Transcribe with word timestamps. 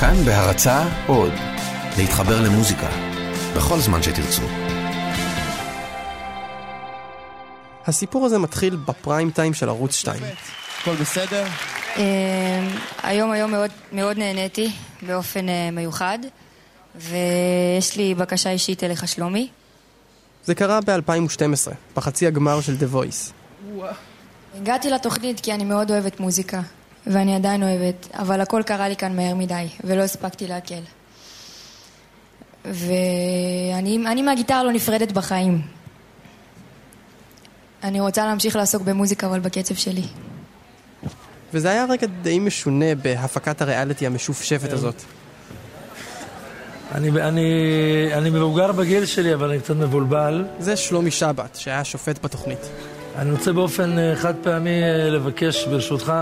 כאן 0.00 0.24
בהרצה 0.24 0.82
עוד, 1.06 1.32
להתחבר 1.98 2.40
למוזיקה, 2.42 2.88
בכל 3.56 3.78
זמן 3.78 4.02
שתרצו. 4.02 4.42
הסיפור 7.86 8.26
הזה 8.26 8.38
מתחיל 8.38 8.76
בפריים 8.76 9.30
טיים 9.30 9.54
של 9.54 9.68
ערוץ 9.68 9.94
2. 9.94 10.22
הכל 10.80 10.94
בסדר? 10.94 11.44
אה, 11.96 12.68
היום 13.02 13.30
היום 13.30 13.50
מאוד, 13.50 13.70
מאוד 13.92 14.18
נהניתי 14.18 14.72
באופן 15.02 15.48
אה, 15.48 15.70
מיוחד, 15.72 16.18
ויש 16.94 17.96
לי 17.96 18.14
בקשה 18.14 18.50
אישית 18.50 18.84
אליך 18.84 19.08
שלומי. 19.08 19.48
זה 20.44 20.54
קרה 20.54 20.80
ב-2012, 20.80 21.72
בחצי 21.96 22.26
הגמר 22.26 22.60
של 22.60 22.76
The 22.80 22.94
Voice. 22.94 23.32
הגעתי 24.54 24.90
לתוכנית 24.90 25.40
כי 25.40 25.52
אני 25.52 25.64
מאוד 25.64 25.90
אוהבת 25.90 26.20
מוזיקה, 26.20 26.60
ואני 27.08 27.36
עדיין 27.36 27.62
אוהבת, 27.62 28.08
אבל 28.12 28.40
הכל 28.40 28.62
קרה 28.66 28.88
לי 28.88 28.96
כאן 28.96 29.16
מהר 29.16 29.34
מדי, 29.34 29.66
ולא 29.84 30.02
הספקתי 30.02 30.46
להקל. 30.46 30.82
ואני 32.64 33.98
אני 34.06 34.22
מהגיטרה 34.22 34.64
לא 34.64 34.72
נפרדת 34.72 35.12
בחיים. 35.12 35.62
אני 37.82 38.00
רוצה 38.00 38.26
להמשיך 38.26 38.56
לעסוק 38.56 38.82
במוזיקה, 38.82 39.26
אבל 39.26 39.40
בקצב 39.40 39.74
שלי. 39.74 40.02
וזה 41.54 41.70
היה 41.70 41.86
רגע 41.88 42.06
די 42.22 42.38
משונה 42.38 42.94
בהפקת 42.94 43.62
הריאליטי 43.62 44.06
המשופשפת 44.06 44.72
הזאת. 44.72 45.02
אני, 46.94 47.08
אני, 47.08 47.50
אני 48.12 48.30
מבוגר 48.30 48.72
בגיל 48.72 49.06
שלי, 49.06 49.34
אבל 49.34 49.50
אני 49.50 49.60
קצת 49.60 49.76
מבולבל. 49.76 50.44
זה 50.58 50.76
שלומי 50.76 51.10
שבת, 51.10 51.56
שהיה 51.56 51.84
שופט 51.84 52.24
בתוכנית. 52.24 52.68
אני 53.16 53.30
רוצה 53.30 53.52
באופן 53.52 53.98
אה, 53.98 54.16
חד 54.16 54.34
פעמי 54.42 54.82
אה, 54.82 55.10
לבקש, 55.10 55.66
ברשותך, 55.66 56.12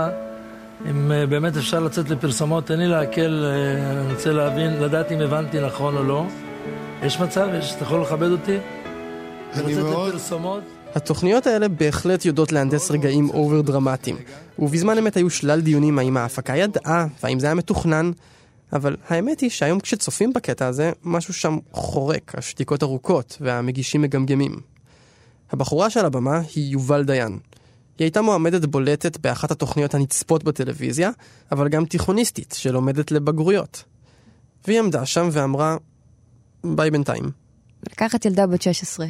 אם 0.89 1.11
אה, 1.11 1.25
באמת 1.25 1.57
אפשר 1.57 1.79
לצאת 1.79 2.09
לפרסומות, 2.09 2.65
תן 2.65 2.79
לי 2.79 2.87
להקל, 2.87 3.45
אני 3.91 4.13
רוצה 4.13 4.31
להבין, 4.31 4.83
לדעת 4.83 5.11
אם 5.11 5.19
הבנתי 5.19 5.59
נכון 5.59 5.97
או 5.97 6.03
לא. 6.03 6.25
יש 7.03 7.19
מצב? 7.19 7.47
יש, 7.59 7.75
אתה 7.75 7.83
יכול 7.83 8.01
לכבד 8.01 8.31
אותי? 8.31 8.57
אני 9.53 9.73
מאוד... 9.75 10.09
לפרסומות? 10.09 10.63
התוכניות 10.95 11.47
האלה 11.47 11.67
בהחלט 11.67 12.25
יודעות 12.25 12.51
להנדס 12.51 12.91
רגעים 12.91 13.29
אובר 13.29 13.61
דרמטיים, 13.61 14.15
ובזמן 14.59 14.97
אמת 14.97 15.17
היו 15.17 15.29
שלל 15.29 15.61
דיונים 15.61 15.99
האם 15.99 16.17
ההפקה 16.17 16.55
ידעה, 16.55 17.07
והאם 17.23 17.39
זה 17.39 17.47
היה 17.47 17.55
מתוכנן, 17.55 18.11
אבל 18.73 18.95
האמת 19.07 19.39
היא 19.39 19.49
שהיום 19.49 19.79
כשצופים 19.79 20.33
בקטע 20.33 20.67
הזה, 20.67 20.91
משהו 21.03 21.33
שם 21.33 21.57
חורק, 21.71 22.33
השתיקות 22.37 22.83
ארוכות, 22.83 23.37
והמגישים 23.41 24.01
מגמגמים. 24.01 24.55
הבחורה 25.51 25.89
שעל 25.89 26.05
הבמה 26.05 26.41
היא 26.55 26.71
יובל 26.71 27.03
דיין. 27.03 27.39
היא 27.99 28.05
הייתה 28.05 28.21
מועמדת 28.21 28.65
בולטת 28.65 29.17
באחת 29.17 29.51
התוכניות 29.51 29.93
הנצפות 29.93 30.43
בטלוויזיה, 30.43 31.11
אבל 31.51 31.69
גם 31.69 31.85
תיכוניסטית 31.85 32.55
שלומדת 32.57 33.11
לבגרויות. 33.11 33.83
והיא 34.67 34.79
עמדה 34.79 35.05
שם 35.05 35.29
ואמרה, 35.31 35.77
ביי 36.63 36.91
בינתיים. 36.91 37.31
לקחת 37.91 38.25
ילדה 38.25 38.47
בת 38.47 38.61
16 38.61 39.07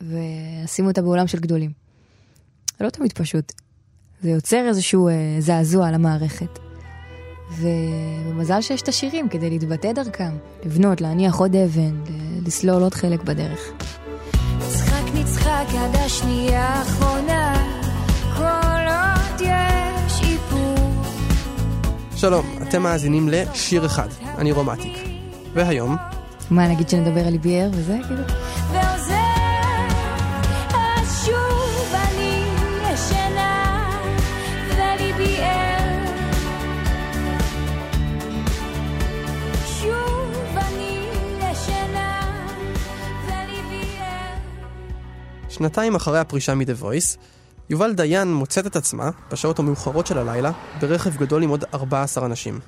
ולשים 0.00 0.86
אותה 0.86 1.02
בעולם 1.02 1.26
של 1.26 1.38
גדולים. 1.38 1.70
זה 2.78 2.84
לא 2.84 2.90
תמיד 2.90 3.12
פשוט. 3.12 3.52
זה 4.22 4.30
יוצר 4.30 4.68
איזשהו 4.68 5.08
אה, 5.08 5.14
זעזוע 5.38 5.88
על 5.88 5.94
המערכת. 5.94 6.58
ומזל 7.58 8.60
שיש 8.60 8.82
את 8.82 8.88
השירים 8.88 9.28
כדי 9.28 9.50
להתבטא 9.50 9.92
דרכם, 9.92 10.36
לבנות, 10.64 11.00
להניח 11.00 11.36
עוד 11.36 11.56
אבן, 11.56 12.02
לסלול 12.46 12.82
עוד 12.82 12.94
חלק 12.94 13.22
בדרך. 13.22 13.60
נצחק 14.58 15.14
נצחק 15.14 15.66
עד 15.68 15.96
השנייה 15.96 16.68
האחרונה 16.68 17.76
שלום, 22.16 22.58
אתם 22.62 22.82
מאזינים 22.82 23.28
לשיר 23.28 23.86
אחד, 23.86 24.08
אני 24.38 24.52
רומטיק. 24.52 24.92
והיום, 25.54 25.96
מה, 26.50 26.68
נגיד 26.68 26.88
שנדבר 26.88 27.26
על 27.26 27.32
ליביאר 27.32 27.70
וזה, 27.72 27.98
כאילו? 28.06 28.22
שנתיים 45.48 45.94
אחרי 45.94 46.18
הפרישה 46.18 46.54
מ-The 46.54 46.82
Voice, 46.82 47.16
יובל 47.70 47.94
דיין 47.94 48.34
מוצאת 48.34 48.66
את 48.66 48.76
עצמה, 48.76 49.10
בשעות 49.32 49.58
המאוחרות 49.58 50.06
של 50.06 50.18
הלילה, 50.18 50.52
ברכב 50.80 51.16
גדול 51.16 51.42
עם 51.42 51.50
עוד 51.50 51.64
14 51.74 52.26
אנשים. 52.26 52.60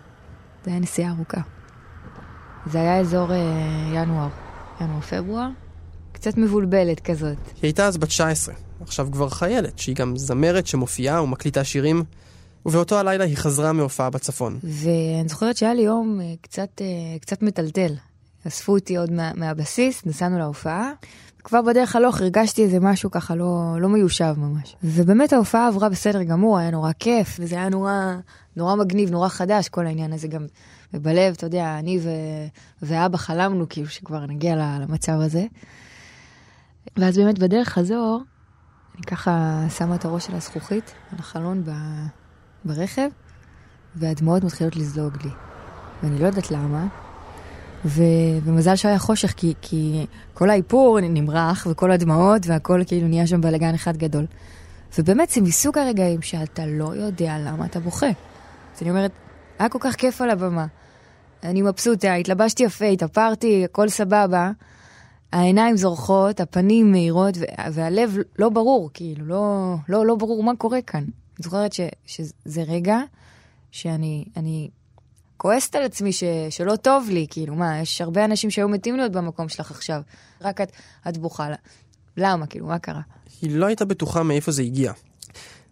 זה 0.65 0.71
היה 0.71 0.81
נסיעה 0.81 1.13
ארוכה. 1.13 1.41
זה 2.67 2.81
היה 2.81 3.01
אזור 3.01 3.33
אה, 3.33 3.37
ינואר, 3.95 4.29
ינואר-פברואר, 4.81 5.49
קצת 6.13 6.37
מבולבלת 6.37 7.01
כזאת. 7.01 7.37
היא 7.47 7.63
הייתה 7.63 7.87
אז 7.87 7.97
בת 7.97 8.09
19, 8.09 8.55
עכשיו 8.81 9.09
כבר 9.13 9.29
חיילת, 9.29 9.79
שהיא 9.79 9.97
גם 9.97 10.17
זמרת 10.17 10.67
שמופיעה 10.67 11.23
ומקליטה 11.23 11.65
שירים, 11.65 12.05
ובאותו 12.67 12.99
הלילה 12.99 13.25
היא 13.25 13.37
חזרה 13.37 13.73
מהופעה 13.73 14.11
בצפון. 14.11 14.59
ואני 14.63 15.29
זוכרת 15.29 15.57
שהיה 15.57 15.75
לי 15.75 15.83
יום 15.83 16.21
אה, 16.21 16.35
קצת, 16.41 16.69
אה, 16.81 17.19
קצת 17.21 17.43
מטלטל. 17.43 17.95
אספו 18.47 18.73
אותי 18.73 18.97
עוד 18.97 19.13
מה, 19.13 19.33
מהבסיס, 19.35 20.07
נסענו 20.07 20.39
להופעה. 20.39 20.93
כבר 21.45 21.63
בדרך 21.63 21.97
הלוך 21.97 22.21
הרגשתי 22.21 22.63
איזה 22.63 22.81
משהו 22.81 23.11
ככה 23.11 23.35
לא, 23.35 23.77
לא 23.81 23.89
מיושב 23.89 24.35
ממש. 24.39 24.77
ובאמת 24.85 25.33
ההופעה 25.33 25.69
עברה 25.69 25.89
בסדר 25.89 26.23
גמור, 26.23 26.59
היה 26.59 26.71
נורא 26.71 26.93
כיף, 26.99 27.37
וזה 27.41 27.57
היה 27.57 27.69
נורא, 27.69 27.93
נורא 28.57 28.75
מגניב, 28.75 29.11
נורא 29.11 29.29
חדש, 29.29 29.69
כל 29.69 29.87
העניין 29.87 30.13
הזה 30.13 30.29
גם. 30.29 30.47
ובלב, 30.95 31.35
אתה 31.37 31.47
יודע, 31.47 31.79
אני 31.79 31.99
ו... 32.03 32.09
ואבא 32.83 33.17
חלמנו 33.17 33.69
כאילו 33.69 33.89
שכבר 33.89 34.27
נגיע 34.27 34.57
למצב 34.57 35.21
הזה. 35.21 35.47
ואז 36.97 37.19
באמת 37.19 37.39
בדרך 37.39 37.69
חזור, 37.69 38.23
אני 38.97 39.03
ככה 39.03 39.65
שמה 39.79 39.95
את 39.95 40.05
הראש 40.05 40.27
של 40.27 40.35
הזכוכית 40.35 40.95
על 41.13 41.19
החלון 41.19 41.65
ב... 41.65 41.71
ברכב, 42.65 43.09
והדמעות 43.97 44.45
מתחילות 44.45 44.77
לזלוג 44.77 45.13
לי. 45.25 45.31
ואני 46.03 46.19
לא 46.19 46.27
יודעת 46.27 46.51
למה. 46.51 47.08
ו... 47.85 48.03
ומזל 48.45 48.77
שהיה 48.77 48.99
חושך, 48.99 49.33
כי, 49.37 49.55
כי 49.63 50.07
כל 50.35 50.51
האיפור 50.51 50.99
נמרח, 51.01 51.67
וכל 51.71 51.91
הדמעות, 51.91 52.47
והכל 52.47 52.81
כאילו 52.87 53.09
נהיה 53.09 53.27
שם 53.27 53.41
בלאגן 53.41 53.75
אחד 53.75 53.97
גדול. 53.97 54.27
ובאמת, 54.99 55.31
זה 55.31 55.41
מסוג 55.41 55.79
הרגעים 55.79 56.23
שאתה 56.23 56.67
לא 56.67 56.97
יודע 56.97 57.39
למה 57.39 57.67
אתה 57.67 57.81
בוכה. 57.81 58.07
אז 58.07 58.83
אני 58.83 58.91
אומרת, 58.91 59.11
היה 59.59 59.69
כל 59.69 59.79
כך 59.81 59.95
כיף 59.95 60.21
על 60.21 60.31
הבמה. 60.31 60.67
אני 61.43 61.63
מבסוטה, 61.63 62.15
התלבשתי 62.15 62.63
יפה, 62.63 62.85
התאפרתי, 62.85 63.65
הכל 63.65 63.89
סבבה. 63.89 64.51
העיניים 65.33 65.77
זורחות, 65.77 66.41
הפנים 66.41 66.93
מהירות, 66.93 67.35
והלב 67.73 68.17
לא 68.39 68.49
ברור, 68.49 68.91
כאילו, 68.95 69.27
לא, 69.27 69.75
לא, 69.89 70.07
לא 70.07 70.17
ברור 70.17 70.43
מה 70.43 70.57
קורה 70.57 70.83
כאן. 70.83 71.01
אני 71.01 71.45
זוכרת 71.45 71.73
ש, 71.73 71.81
שזה 72.07 72.63
רגע 72.63 72.99
שאני 73.71 74.25
אני 74.37 74.69
כועסת 75.39 75.75
על 75.75 75.83
עצמי 75.83 76.13
ש, 76.13 76.25
שלא 76.51 76.77
טוב 76.77 77.09
לי, 77.11 77.27
כאילו, 77.31 77.55
מה, 77.55 77.81
יש 77.81 78.01
הרבה 78.01 78.25
אנשים 78.25 78.51
שהיו 78.51 78.69
מתים 78.69 78.97
להיות 78.97 79.13
במקום 79.13 79.49
שלך 79.49 79.71
עכשיו, 79.71 80.01
רק 80.41 80.61
את, 80.61 80.73
את 81.09 81.19
בוכה 81.19 81.51
לה. 81.51 81.57
למה, 82.17 82.47
כאילו, 82.47 82.67
מה 82.67 82.79
קרה? 82.79 83.01
היא 83.43 83.57
לא 83.57 83.67
הייתה 83.67 83.85
בטוחה 83.85 84.23
מאיפה 84.23 84.53
זה 84.53 84.63
הגיע. 84.63 84.93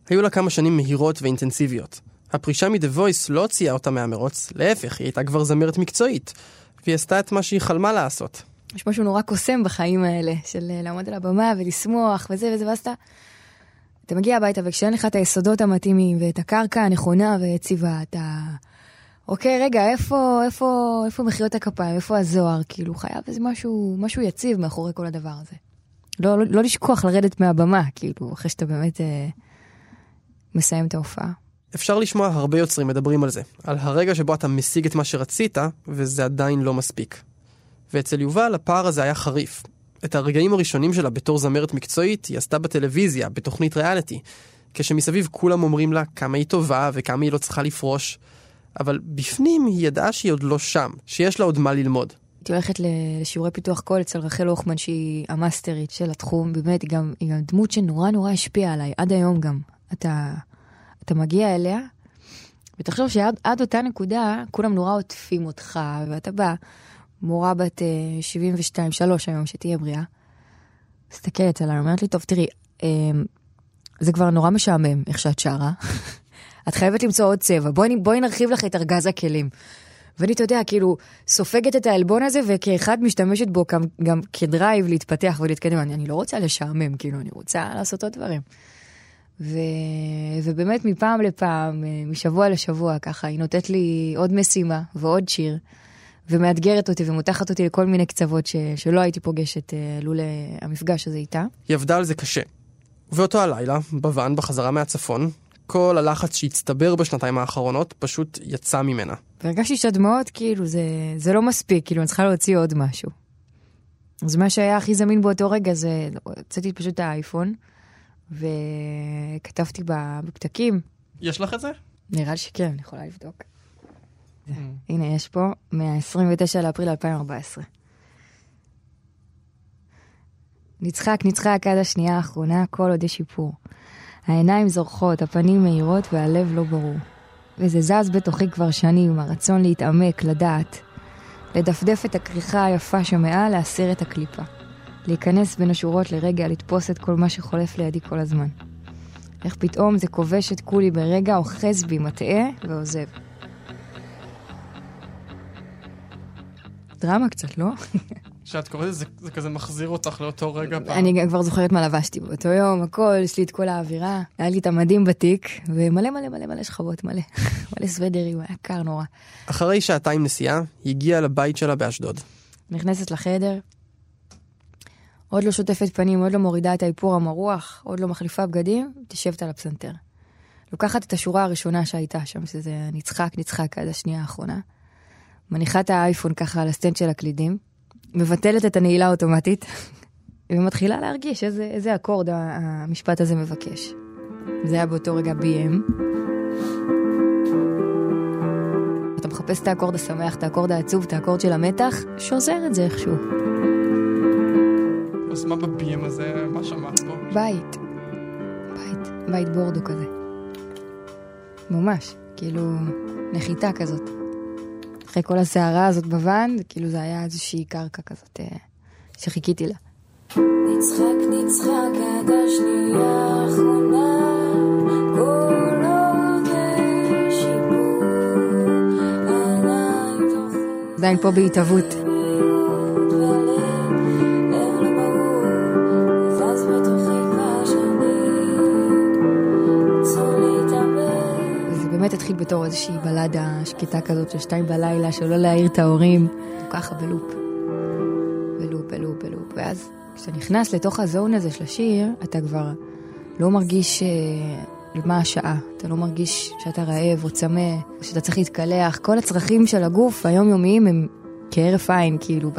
היו 0.09 0.22
לה 0.22 0.31
כמה 0.31 0.50
שנים 0.50 0.77
מהירות 0.77 1.22
ואינטנסיביות. 1.22 2.00
הפרישה 2.32 2.69
מ-The 2.69 2.99
Voice 2.99 3.27
לא 3.28 3.41
הוציאה 3.41 3.72
אותה 3.72 3.91
מהמרוץ, 3.91 4.53
להפך, 4.54 4.99
היא 4.99 5.06
הייתה 5.06 5.25
כבר 5.25 5.44
זמרת 5.44 5.78
מקצועית. 5.78 6.34
והיא 6.84 6.94
עשתה 6.94 7.21
את 7.21 7.33
מה 7.33 7.43
שהיא 7.43 7.60
חלמה 7.60 7.93
לעשות. 7.93 8.43
יש 8.75 8.87
משהו 8.87 9.04
נורא 9.04 9.22
קוסם 9.22 9.62
בחיים 9.65 10.04
האלה, 10.04 10.34
של 10.44 10.71
אה, 10.71 10.83
לעמוד 10.83 11.09
על 11.09 11.15
הבמה 11.15 11.53
ולשמוח 11.59 12.27
וזה 12.31 12.53
וזה, 12.54 12.66
ואז 12.66 12.78
אתה... 12.78 12.93
אתה 14.06 14.15
מגיע 14.15 14.37
הביתה 14.37 14.60
וכשאין 14.65 14.93
לך 14.93 15.04
את 15.04 15.15
היסודות 15.15 15.60
המתאימים 15.60 16.19
ואת 16.21 16.38
הקרקע 16.38 16.83
הנכונה 16.83 17.37
ויציבה, 17.41 18.03
אתה... 18.03 18.21
אוקיי, 19.28 19.62
רגע, 19.62 19.91
איפה, 19.91 20.41
איפה, 20.44 21.03
איפה 21.06 21.22
מחיאות 21.22 21.54
הכפיים, 21.54 21.97
איפה 21.97 22.18
הזוהר? 22.18 22.60
כאילו, 22.68 22.95
חייב 22.95 23.22
איזה 23.27 23.41
משהו, 23.42 23.97
משהו 23.98 24.22
יציב 24.22 24.60
מאחורי 24.60 24.92
כל 24.95 25.06
הדבר 25.06 25.33
הזה. 25.42 25.56
לא, 26.21 26.39
לא, 26.39 26.45
לא 26.48 26.62
לשכוח 26.62 27.04
לרדת 27.04 27.41
מהבמה, 27.41 27.83
כאילו, 27.95 28.33
אחרי 28.33 28.51
שאתה 28.51 28.66
באמת 28.66 29.01
אה, 29.01 29.28
מסיים 30.54 30.86
את 30.86 30.95
ההופעה. 30.95 31.33
אפשר 31.74 31.98
לשמוע 31.98 32.27
הרבה 32.27 32.59
יוצרים 32.59 32.86
מדברים 32.86 33.24
על 33.24 33.30
זה, 33.30 33.42
על 33.65 33.77
הרגע 33.80 34.15
שבו 34.15 34.34
אתה 34.34 34.48
משיג 34.48 34.86
את 34.86 34.95
מה 34.95 35.04
שרצית, 35.04 35.59
וזה 35.89 36.24
עדיין 36.24 36.62
לא 36.62 36.74
מספיק. 36.74 37.22
ואצל 37.95 38.21
יובל 38.21 38.54
הפער 38.54 38.86
הזה 38.86 39.03
היה 39.03 39.15
חריף. 39.15 39.62
את 40.04 40.15
הרגעים 40.15 40.53
הראשונים 40.53 40.92
שלה 40.92 41.10
בתור 41.10 41.39
זמרת 41.39 41.74
מקצועית 41.74 42.27
היא 42.27 42.39
עשתה 42.39 42.59
בטלוויזיה, 42.59 43.28
בתוכנית 43.28 43.77
ריאליטי, 43.77 44.21
כשמסביב 44.74 45.28
כולם 45.30 45.62
אומרים 45.62 45.92
לה 45.92 46.03
כמה 46.16 46.36
היא 46.36 46.47
טובה 46.47 46.91
וכמה 46.92 47.24
היא 47.24 47.33
לא 47.33 47.39
צריכה 47.39 47.62
לפרוש, 47.62 48.18
אבל 48.81 48.99
בפנים 49.05 49.67
היא 49.67 49.87
ידעה 49.87 50.13
שהיא 50.13 50.33
עוד 50.33 50.43
לא 50.43 50.59
שם, 50.59 50.91
שיש 51.07 51.41
לה 51.41 51.47
עוד 51.47 51.59
מה 51.59 51.73
ללמוד. 51.73 52.13
הייתי 52.39 52.53
הולכת 52.53 52.75
לשיעורי 52.81 53.51
פיתוח 53.51 53.81
קול 53.81 54.01
אצל 54.01 54.19
רחל 54.19 54.47
הוכמן, 54.47 54.77
שהיא 54.77 55.27
המאסטרית 55.28 55.91
של 55.91 56.11
התחום, 56.11 56.53
באמת, 56.53 56.83
היא 56.83 56.91
גם, 56.91 57.13
היא 57.21 57.31
גם 57.31 57.41
דמות 57.41 57.71
שנורא 57.71 58.11
נורא 58.11 58.31
השפיעה 58.31 58.73
עליי, 58.73 58.93
עד 58.97 59.13
היום 59.13 59.41
גם. 59.41 59.61
אתה, 59.93 60.34
אתה 61.05 61.15
מגיע 61.15 61.55
אליה, 61.55 61.81
ותחשוב 62.81 63.09
שעד 63.09 63.41
עד 63.45 63.61
אותה 63.61 63.83
נקודה, 63.83 64.43
כולם 64.51 64.75
נורא 64.75 64.97
עוטפים 64.97 65.47
אותך, 65.47 65.81
ואתה 66.09 66.33
בא, 66.33 66.55
מורה 67.23 67.55
בת 67.55 67.83
אה, 67.83 67.87
72, 68.21 68.93
3 68.93 69.28
היום, 69.28 69.47
שתהיה 69.47 69.78
בריאה, 69.78 70.03
מסתכלת 71.13 71.63
עליי, 71.63 71.78
אומרת 71.78 72.03
לי, 72.03 72.09
טוב, 72.09 72.23
תראי, 72.27 72.47
אה, 72.83 72.89
זה 74.01 74.13
כבר 74.13 74.31
נורא 74.31 74.51
משעמם 74.51 75.03
איך 75.07 75.19
שאת 75.19 75.39
שרה. 75.39 75.73
את 76.68 76.74
חייבת 76.74 77.03
למצוא 77.03 77.27
עוד 77.27 77.39
צבע, 77.39 77.71
בואי, 77.71 77.97
בואי 77.97 78.21
נרחיב 78.21 78.51
לך 78.51 78.65
את 78.65 78.77
ארגז 78.77 79.07
הכלים. 79.07 79.48
ואני, 80.18 80.33
אתה 80.33 80.42
יודע, 80.42 80.60
כאילו, 80.66 80.97
סופגת 81.28 81.77
את 81.77 81.86
העלבון 81.86 82.22
הזה, 82.22 82.41
וכאחד 82.47 83.03
משתמשת 83.03 83.48
בו 83.48 83.65
גם, 83.72 83.83
גם 84.03 84.21
כדרייב 84.33 84.89
להתפתח 84.89 85.41
ולהתקדם. 85.41 85.78
אני, 85.78 85.95
אני 85.95 86.07
לא 86.07 86.15
רוצה 86.15 86.39
לשעמם, 86.39 86.97
כאילו, 86.97 87.21
אני 87.21 87.30
רוצה 87.33 87.71
לעשות 87.74 88.04
עוד 88.04 88.13
דברים. 88.13 88.41
ו... 89.41 89.59
ובאמת 90.42 90.84
מפעם 90.84 91.21
לפעם, 91.21 91.84
אה, 91.84 92.03
משבוע 92.07 92.48
לשבוע, 92.48 92.98
ככה, 92.98 93.27
היא 93.27 93.39
נותנת 93.39 93.71
לי 93.71 94.15
עוד 94.16 94.33
משימה 94.33 94.83
ועוד 94.95 95.28
שיר, 95.28 95.59
ומאתגרת 96.30 96.89
אותי 96.89 97.10
ומותחת 97.10 97.51
אותי 97.51 97.66
לכל 97.66 97.86
מיני 97.86 98.07
קצוות 98.07 98.47
ש... 98.47 98.57
שלא 98.77 99.01
הייתי 99.01 99.21
פוגשת 99.21 99.74
אה, 99.74 99.78
לולא 100.03 100.22
המפגש 100.63 101.09
הזה 101.09 101.16
איתה. 101.16 101.45
היא 101.68 101.74
עבדה 101.74 101.97
על 101.97 102.04
זה 102.04 102.15
קשה. 102.15 102.41
ואותו 103.13 103.41
הלילה, 103.41 103.78
בוואן, 103.92 104.36
בחזרה 104.36 104.71
מהצפון, 104.71 105.30
כל 105.66 105.98
הלחץ 105.98 106.36
שהצטבר 106.36 106.97
בשנתיים 106.97 107.39
האחרונות 107.39 107.95
פשוט 107.98 108.39
יצא 108.42 108.83
ממנה. 108.83 109.15
והרגשתי 109.45 109.77
שהדמעות, 109.77 110.30
כאילו, 110.30 110.66
זה, 110.66 110.80
זה 111.16 111.33
לא 111.33 111.42
מספיק, 111.42 111.86
כאילו, 111.86 112.01
אני 112.01 112.07
צריכה 112.07 112.24
להוציא 112.24 112.59
עוד 112.59 112.74
משהו. 112.74 113.10
אז 114.22 114.36
מה 114.36 114.51
שהיה 114.51 114.77
הכי 114.77 114.95
זמין 114.95 115.21
באותו 115.21 115.51
רגע 115.51 115.74
זה, 115.74 116.09
הוצאתי 116.22 116.72
פשוט 116.72 116.95
את 116.95 117.01
האייפון, 117.01 117.54
וכתבתי 118.33 119.83
בפתקים, 120.24 120.80
יש 121.21 121.41
לך 121.41 121.54
את 121.54 121.60
זה? 121.60 121.71
נראה 122.10 122.30
לי 122.30 122.36
שכן, 122.36 122.65
אני 122.65 122.80
יכולה 122.80 123.07
לבדוק. 123.07 123.42
הנה, 124.89 125.07
יש 125.07 125.28
פה, 125.28 125.51
מה-29 125.72 126.63
לאפריל 126.63 126.89
2014. 126.89 127.65
נצחק, 130.80 131.21
נצחק 131.24 131.66
עד 131.66 131.78
השנייה 131.78 132.16
האחרונה, 132.16 132.65
כל 132.71 132.91
עוד 132.91 133.04
יש 133.04 133.16
שיפור. 133.16 133.53
העיניים 134.27 134.69
זורחות, 134.69 135.23
הפנים 135.23 135.63
מהירות 135.63 136.09
והלב 136.13 136.55
לא 136.55 136.63
ברור. 136.63 136.95
וזה 137.59 137.81
זז 137.81 138.11
בתוכי 138.11 138.51
כבר 138.51 138.71
שנים, 138.71 139.19
הרצון 139.19 139.63
להתעמק, 139.63 140.25
לדעת. 140.25 140.78
לדפדף 141.55 142.05
את 142.05 142.15
הכריכה 142.15 142.65
היפה 142.65 143.05
שמעל, 143.05 143.53
להסיר 143.53 143.93
את 143.93 144.03
הקליפה. 144.03 144.43
להיכנס 145.07 145.57
בין 145.57 145.71
השורות 145.71 146.13
לרגע, 146.13 146.49
לתפוס 146.49 146.91
את 146.91 146.99
כל 146.99 147.15
מה 147.17 147.28
שחולף 147.28 147.78
לידי 147.78 148.01
כל 148.01 148.19
הזמן. 148.19 148.47
איך 149.45 149.57
פתאום 149.57 149.99
זה 149.99 150.09
כובש 150.09 150.53
את 150.53 150.61
כולי 150.61 150.91
ברגע, 150.91 151.37
אוחז 151.37 151.84
בי, 151.84 151.99
מטעה 151.99 152.45
ועוזב. 152.69 153.07
דרמה 157.01 157.28
קצת, 157.28 157.59
לא? 157.59 157.67
כשאת 158.47 158.69
קוראת 158.69 158.89
את 158.89 158.95
זה, 158.95 159.04
זה 159.21 159.31
כזה 159.31 159.48
מחזיר 159.48 159.89
אותך 159.89 160.21
לאותו 160.21 160.54
רגע 160.54 160.78
פעם. 160.87 160.98
אני 160.98 161.28
כבר 161.28 161.43
זוכרת 161.43 161.72
מה 161.72 161.87
לבשתי 161.87 162.21
באותו 162.21 162.48
יום, 162.48 162.83
הכל, 162.83 163.16
יש 163.25 163.37
לי 163.37 163.45
את 163.45 163.51
כל 163.51 163.69
האווירה. 163.69 164.22
היה 164.39 164.51
לי 164.51 164.59
את 164.59 164.66
המדים 164.66 165.04
בתיק, 165.04 165.48
ומלא 165.69 166.10
מלא 166.10 166.28
מלא 166.28 166.47
מלא 166.47 166.63
שכבות, 166.63 167.04
מלא. 167.04 167.21
מלא 167.77 167.87
סוודרים, 167.87 168.41
היה 168.41 168.57
קר 168.63 168.83
נורא. 168.83 169.04
אחרי 169.47 169.81
שעתיים 169.81 170.25
נסיעה, 170.25 170.63
היא 170.84 170.91
הגיעה 170.91 171.21
לבית 171.21 171.57
שלה 171.57 171.75
באשדוד. 171.75 172.21
נכנסת 172.71 173.10
לחדר, 173.10 173.59
עוד 175.28 175.45
לא 175.45 175.51
שוטפת 175.51 175.95
פנים, 175.95 176.22
עוד 176.22 176.33
לא 176.33 176.39
מורידה 176.39 176.75
את 176.75 176.83
האיפור 176.83 177.15
המרוח, 177.15 177.81
עוד 177.84 178.01
לא 178.01 178.09
מחליפה 178.09 178.47
בגדים, 178.47 178.92
יושבת 179.09 179.42
על 179.42 179.49
הפסנתר. 179.49 179.92
לוקחת 180.72 181.04
את 181.04 181.13
השורה 181.13 181.45
הראשונה 181.45 181.87
שהייתה 181.87 182.27
שם, 182.27 182.47
שזה 182.47 182.91
נצחק, 182.92 183.31
נצחק 183.39 183.78
עד 183.78 183.89
השנייה 183.89 184.21
האחרונה. 184.21 184.60
מניחה 185.51 185.81
את 185.81 185.91
האייפון 185.91 186.34
ככה 186.34 186.63
על 186.63 186.69
הסטנד 186.69 186.97
של 186.97 187.09
הקלידים, 187.09 187.59
מבטלת 188.16 188.65
את 188.65 188.77
הנעילה 188.77 189.07
האוטומטית, 189.07 189.65
ומתחילה 190.53 191.01
להרגיש 191.01 191.45
איזה, 191.45 191.65
איזה 191.65 191.95
אקורד 191.95 192.28
המשפט 192.30 193.21
הזה 193.21 193.34
מבקש. 193.34 193.95
זה 194.65 194.74
היה 194.74 194.86
באותו 194.86 195.15
רגע 195.15 195.33
Bm. 195.33 195.92
אתה 199.18 199.28
מחפש 199.28 199.60
את 199.60 199.68
האקורד 199.68 199.95
השמח, 199.95 200.34
את 200.34 200.42
האקורד 200.42 200.72
העצוב, 200.72 201.04
את 201.04 201.13
האקורד 201.13 201.41
של 201.41 201.53
המתח, 201.53 201.95
שוזר 202.18 202.66
את 202.66 202.74
זה 202.74 202.84
איכשהו. 202.84 203.15
אז 205.33 205.45
מה 205.45 205.57
ב-BM 205.57 206.04
הזה, 206.04 206.47
מה 206.53 206.65
שמעת 206.65 207.01
בו? 207.01 207.15
בית. 207.34 207.77
בית. 208.74 209.09
בית 209.30 209.48
בורדו 209.48 209.84
כזה. 209.84 210.07
ממש. 211.71 212.16
כאילו, 212.36 212.72
נחיתה 213.33 213.72
כזאת. 213.72 214.16
אחרי 215.16 215.22
כל 215.22 215.39
הסערה 215.39 215.86
הזאת 215.86 216.07
בוואן, 216.07 216.57
כאילו 216.68 216.89
זה 216.89 217.01
היה 217.01 217.24
איזושהי 217.24 217.65
קרקע 217.65 218.03
כזאת 218.03 218.41
אה, 218.41 218.57
שחיכיתי 219.18 219.66
לה. 219.66 219.74
נצחק 220.36 221.18
נצחק 221.30 221.71
עד 222.21 222.30
השנייה 222.30 223.01
האחרונה 223.01 223.86
עדיין 230.98 231.18
פה 231.18 231.30
בהתהוות. 231.30 232.16
איזושהי 242.66 242.95
בלדה 243.04 243.60
שקטה 243.65 244.01
כזאת 244.01 244.30
של 244.30 244.39
שתיים 244.39 244.66
בלילה, 244.66 245.13
שלא 245.13 245.36
להעיר 245.36 245.66
את 245.66 245.78
ההורים. 245.78 246.28
ככה 246.71 246.95
בלופ. 246.95 247.34
בלופ, 248.59 248.83
בלופ, 248.91 249.22
בלופ. 249.22 249.53
ואז 249.57 249.89
כשאתה 250.16 250.36
נכנס 250.36 250.74
לתוך 250.74 251.01
הזון 251.01 251.34
הזה 251.34 251.51
של 251.51 251.65
השיר, 251.65 252.09
אתה 252.24 252.41
כבר 252.41 252.66
לא 253.41 253.51
מרגיש 253.51 254.03
אה, 254.03 254.09
מה 255.04 255.18
השעה. 255.18 255.57
אתה 255.77 255.89
לא 255.89 255.97
מרגיש 255.97 256.52
שאתה 256.59 256.83
רעב 256.83 257.25
או 257.25 257.30
צמא, 257.30 257.75
או 257.99 258.04
שאתה 258.04 258.21
צריך 258.21 258.38
להתקלח. 258.38 258.99
כל 259.02 259.18
הצרכים 259.18 259.66
של 259.66 259.83
הגוף 259.83 260.26
היומיומיים 260.26 260.87
הם 260.87 261.07
כהרף 261.50 261.90
עין, 261.90 262.16
כאילו, 262.21 262.50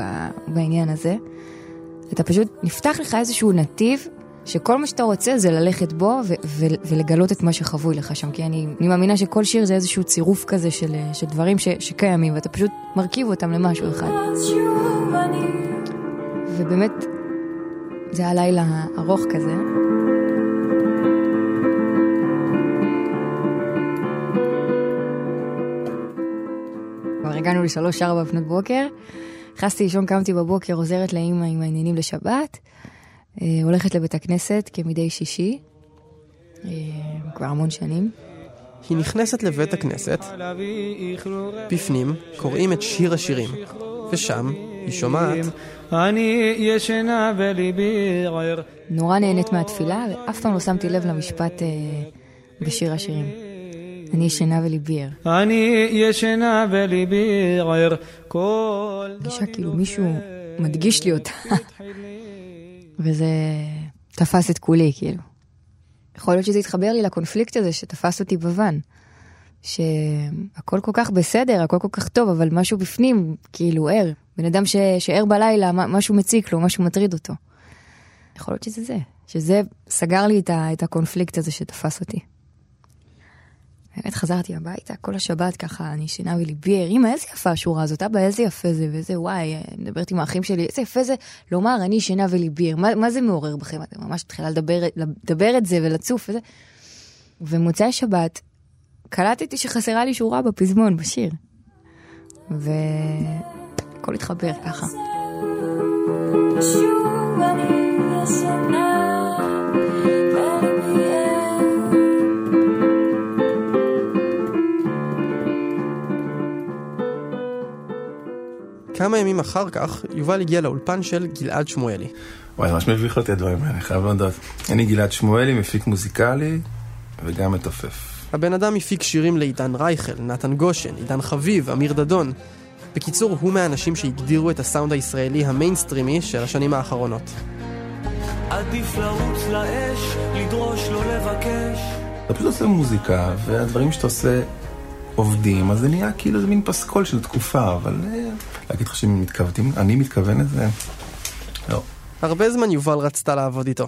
בעניין 0.48 0.90
הזה. 0.90 1.16
אתה 2.14 2.24
פשוט, 2.24 2.48
נפתח 2.64 2.98
לך 3.00 3.16
איזשהו 3.16 3.52
נתיב 3.52 4.08
שכל 4.48 4.78
מה 4.78 4.88
שאתה 4.88 5.04
רוצה 5.04 5.38
זה 5.38 5.52
ללכת 5.52 5.94
בו 5.94 6.20
ולגלות 6.86 7.32
את 7.32 7.44
מה 7.44 7.54
שחבוי 7.54 7.96
לך 7.96 8.16
שם, 8.16 8.32
כי 8.32 8.44
אני, 8.44 8.68
אני 8.80 8.88
מאמינה 8.88 9.18
שכל 9.18 9.44
שיר 9.44 9.66
זה 9.66 9.76
איזשהו 9.76 10.04
צירוף 10.04 10.46
כזה 10.46 10.72
של, 10.72 10.96
אה, 10.96 11.14
של 11.14 11.26
דברים 11.26 11.58
ש- 11.58 11.68
שקיימים, 11.80 12.34
ואתה 12.34 12.50
פשוט 12.50 12.72
מרכיב 12.96 13.28
אותם 13.28 13.52
למשהו 13.52 13.90
אחד. 13.90 14.08
ובאמת, 16.58 16.92
זה 18.12 18.22
היה 18.24 18.34
לילה 18.34 18.66
ארוך 18.98 19.22
כזה. 19.30 19.56
כבר 27.22 27.34
הגענו 27.34 27.64
לשלוש-ארבע 27.64 28.22
לפנות 28.22 28.48
בוקר. 28.48 28.88
נכנסתי 29.56 29.84
לישון, 29.84 30.06
קמתי 30.06 30.34
בבוקר, 30.34 30.74
עוזרת 30.74 31.14
לאימא 31.14 31.46
עם 31.46 31.62
העניינים 31.62 31.96
לשבת. 31.96 32.58
אה, 33.42 33.60
הולכת 33.64 33.96
לבית 33.96 34.16
הכנסת 34.16 34.70
כמדי 34.74 35.10
שישי, 35.10 35.60
אה, 36.66 36.70
כבר 37.36 37.46
המון 37.46 37.70
שנים. 37.70 38.12
היא 38.90 38.98
נכנסת 38.98 39.44
לבית 39.44 39.74
הכנסת, 39.74 40.20
בפנים 41.72 42.14
קוראים 42.38 42.74
את 42.74 42.82
שיר 42.82 43.14
השירים, 43.14 43.50
ושם 44.12 44.52
היא 44.86 44.92
שומעת 44.92 45.46
אני 45.92 46.56
ישנה 46.58 47.34
בליבי 47.38 48.26
ער. 48.26 48.62
נורא 48.90 49.20
נהנית 49.20 49.54
מהתפילה, 49.54 50.06
ואף 50.10 50.40
פעם 50.40 50.54
לא 50.54 50.60
שמתי 50.60 50.90
לב 50.90 51.06
למשפט 51.06 51.62
אה, 51.62 51.68
בשיר 52.62 52.94
השירים. 52.94 53.26
אני 54.14 54.26
ישנה 54.26 54.60
וליבי 54.64 55.02
ער. 55.04 55.42
אני 55.44 55.88
ישנה 55.92 56.66
בליבי 56.72 57.60
ער. 57.60 57.96
כל... 58.28 59.08
מרגישה 59.20 59.46
כאילו 59.46 59.74
מישהו 59.74 60.06
מדגיש 60.60 61.04
לי 61.04 61.12
אותה, 61.12 61.32
וזה 63.00 63.26
תפס 64.12 64.50
את 64.52 64.60
כולי, 64.60 64.92
כאילו. 64.96 65.22
יכול 66.18 66.34
להיות 66.34 66.46
שזה 66.46 66.60
התחבר 66.60 66.92
לי 66.94 67.02
לקונפליקט 67.02 67.58
הזה 67.58 67.74
שתפס 67.74 68.20
אותי 68.20 68.38
בוואן. 68.38 68.80
שהכל 69.62 70.80
כל 70.82 70.92
כך 70.94 71.12
בסדר, 71.12 71.62
הכל 71.62 71.80
כל 71.80 71.88
כך 71.92 72.08
טוב, 72.08 72.30
אבל 72.30 72.50
משהו 72.52 72.78
בפנים, 72.78 73.36
כאילו, 73.54 73.90
ער. 73.90 74.12
בן 74.38 74.46
אדם 74.46 74.66
ש... 74.66 74.76
שער 75.00 75.26
בלילה, 75.26 75.72
משהו 75.72 76.16
מציק 76.16 76.54
לו, 76.54 76.60
משהו 76.60 76.84
מטריד 76.84 77.14
אותו. 77.14 77.34
יכול 78.36 78.54
להיות 78.54 78.64
שזה 78.64 78.84
זה, 78.84 78.98
שזה 79.28 79.62
סגר 79.90 80.28
לי 80.28 80.40
את, 80.40 80.50
ה... 80.50 80.74
את 80.74 80.84
הקונפליקט 80.84 81.38
הזה 81.38 81.52
שתפס 81.52 82.00
אותי. 82.00 82.20
באמת 84.04 84.16
חזרתי 84.16 84.56
הביתה, 84.56 84.94
כל 85.02 85.16
השבת 85.16 85.58
ככה, 85.58 85.94
אני 85.94 86.04
ישנה 86.04 86.36
וליבי 86.36 86.82
ער, 86.84 86.88
אמא, 86.88 87.08
איזה 87.08 87.26
יפה 87.34 87.50
השורה 87.50 87.84
הזאת, 87.84 88.04
אבא, 88.04 88.20
איזה 88.20 88.44
יפה 88.44 88.74
זה, 88.74 88.90
ואיזה 88.92 89.20
וואי, 89.20 89.56
אני 89.56 89.84
מדברת 89.84 90.12
עם 90.12 90.20
האחים 90.20 90.44
שלי, 90.44 90.66
איזה 90.66 90.82
יפה 90.82 91.04
זה 91.04 91.16
לומר, 91.52 91.78
אני 91.82 91.96
ישנה 91.96 92.26
וליבי 92.30 92.72
ער, 92.72 92.76
מה, 92.76 92.96
מה 92.96 93.12
זה 93.12 93.22
מעורר 93.22 93.58
בכם? 93.58 93.84
אתם 93.84 94.04
ממש 94.04 94.24
מתחילה 94.26 94.50
לדבר, 94.50 94.82
לדבר 94.96 95.58
את 95.58 95.66
זה 95.66 95.80
ולצוף 95.82 96.30
וזה. 96.30 96.40
ומוצאי 97.42 97.92
שבת, 97.92 98.42
קלטתי 99.10 99.58
שחסרה 99.58 100.06
לי 100.06 100.14
שורה 100.14 100.42
בפזמון, 100.42 100.98
בשיר. 100.98 101.32
והכל 102.50 104.16
התחבר 104.16 104.54
ככה. 104.66 104.88
שוב 106.62 107.42
אני 107.42 107.77
כמה 118.98 119.18
ימים 119.18 119.40
אחר 119.40 119.70
כך, 119.70 120.06
יובל 120.16 120.42
הגיע 120.42 120.62
לאולפן 120.62 121.04
של 121.04 121.28
גלעד 121.42 121.68
שמואלי. 121.68 122.08
וואי, 122.58 122.72
ממש 122.72 122.88
מביך 122.88 123.18
אותי 123.18 123.32
הדברים 123.32 123.64
האלה, 123.64 123.80
חייב 123.80 124.04
להודות. 124.04 124.34
אני 124.70 124.86
גלעד 124.86 125.12
שמואלי, 125.12 125.54
מפיק 125.54 125.88
מוזיקלי 125.88 126.60
וגם 127.26 127.52
מתופף. 127.52 128.26
הבן 128.34 128.54
אדם 128.54 128.76
הפיק 128.76 129.04
שירים 129.04 129.38
לעידן 129.38 129.76
רייכל, 129.76 130.12
נתן 130.20 130.56
גושן, 130.56 130.96
עידן 130.96 131.22
חביב, 131.22 131.70
אמיר 131.70 131.94
דדון. 131.94 132.32
בקיצור, 132.96 133.38
הוא 133.42 133.54
מהאנשים 133.54 133.96
שהגדירו 133.96 134.50
את 134.50 134.60
הסאונד 134.60 134.92
הישראלי 134.92 135.46
המיינסטרימי 135.46 136.22
של 136.22 136.44
השנים 136.44 136.74
האחרונות. 136.74 137.32
עדיף 138.50 138.98
לרוץ 138.98 139.40
לאש, 139.52 140.00
לדרוש 140.36 140.90
לא 140.92 141.06
לבקש. 141.06 141.80
אתה 142.26 142.34
פשוט 142.34 142.46
עושה 142.46 142.66
מוזיקה, 142.66 143.36
והדברים 143.46 143.92
שאתה 143.92 144.08
עושה 144.08 144.42
עובדים, 145.16 145.72
אז 145.72 145.80
זה 145.80 145.88
נהיה 145.88 146.12
כאילו 146.18 146.42
זה 146.42 146.48
מין 146.48 146.62
פסקול 146.66 147.06
של 147.06 147.22
תקופה, 147.22 147.74
אבל 147.74 147.96
אה, 148.14 148.27
להגיד 148.70 148.88
לך 148.88 148.96
שהם 148.96 149.22
מתכוונים, 149.22 149.72
אני 149.78 149.96
מתכוון 149.96 150.42
לזה? 150.42 150.68
לא. 151.70 151.82
הרבה 152.22 152.52
זמן 152.52 152.72
יובל 152.72 152.98
רצתה 152.98 153.36
לעבוד 153.36 153.68
איתו. 153.68 153.88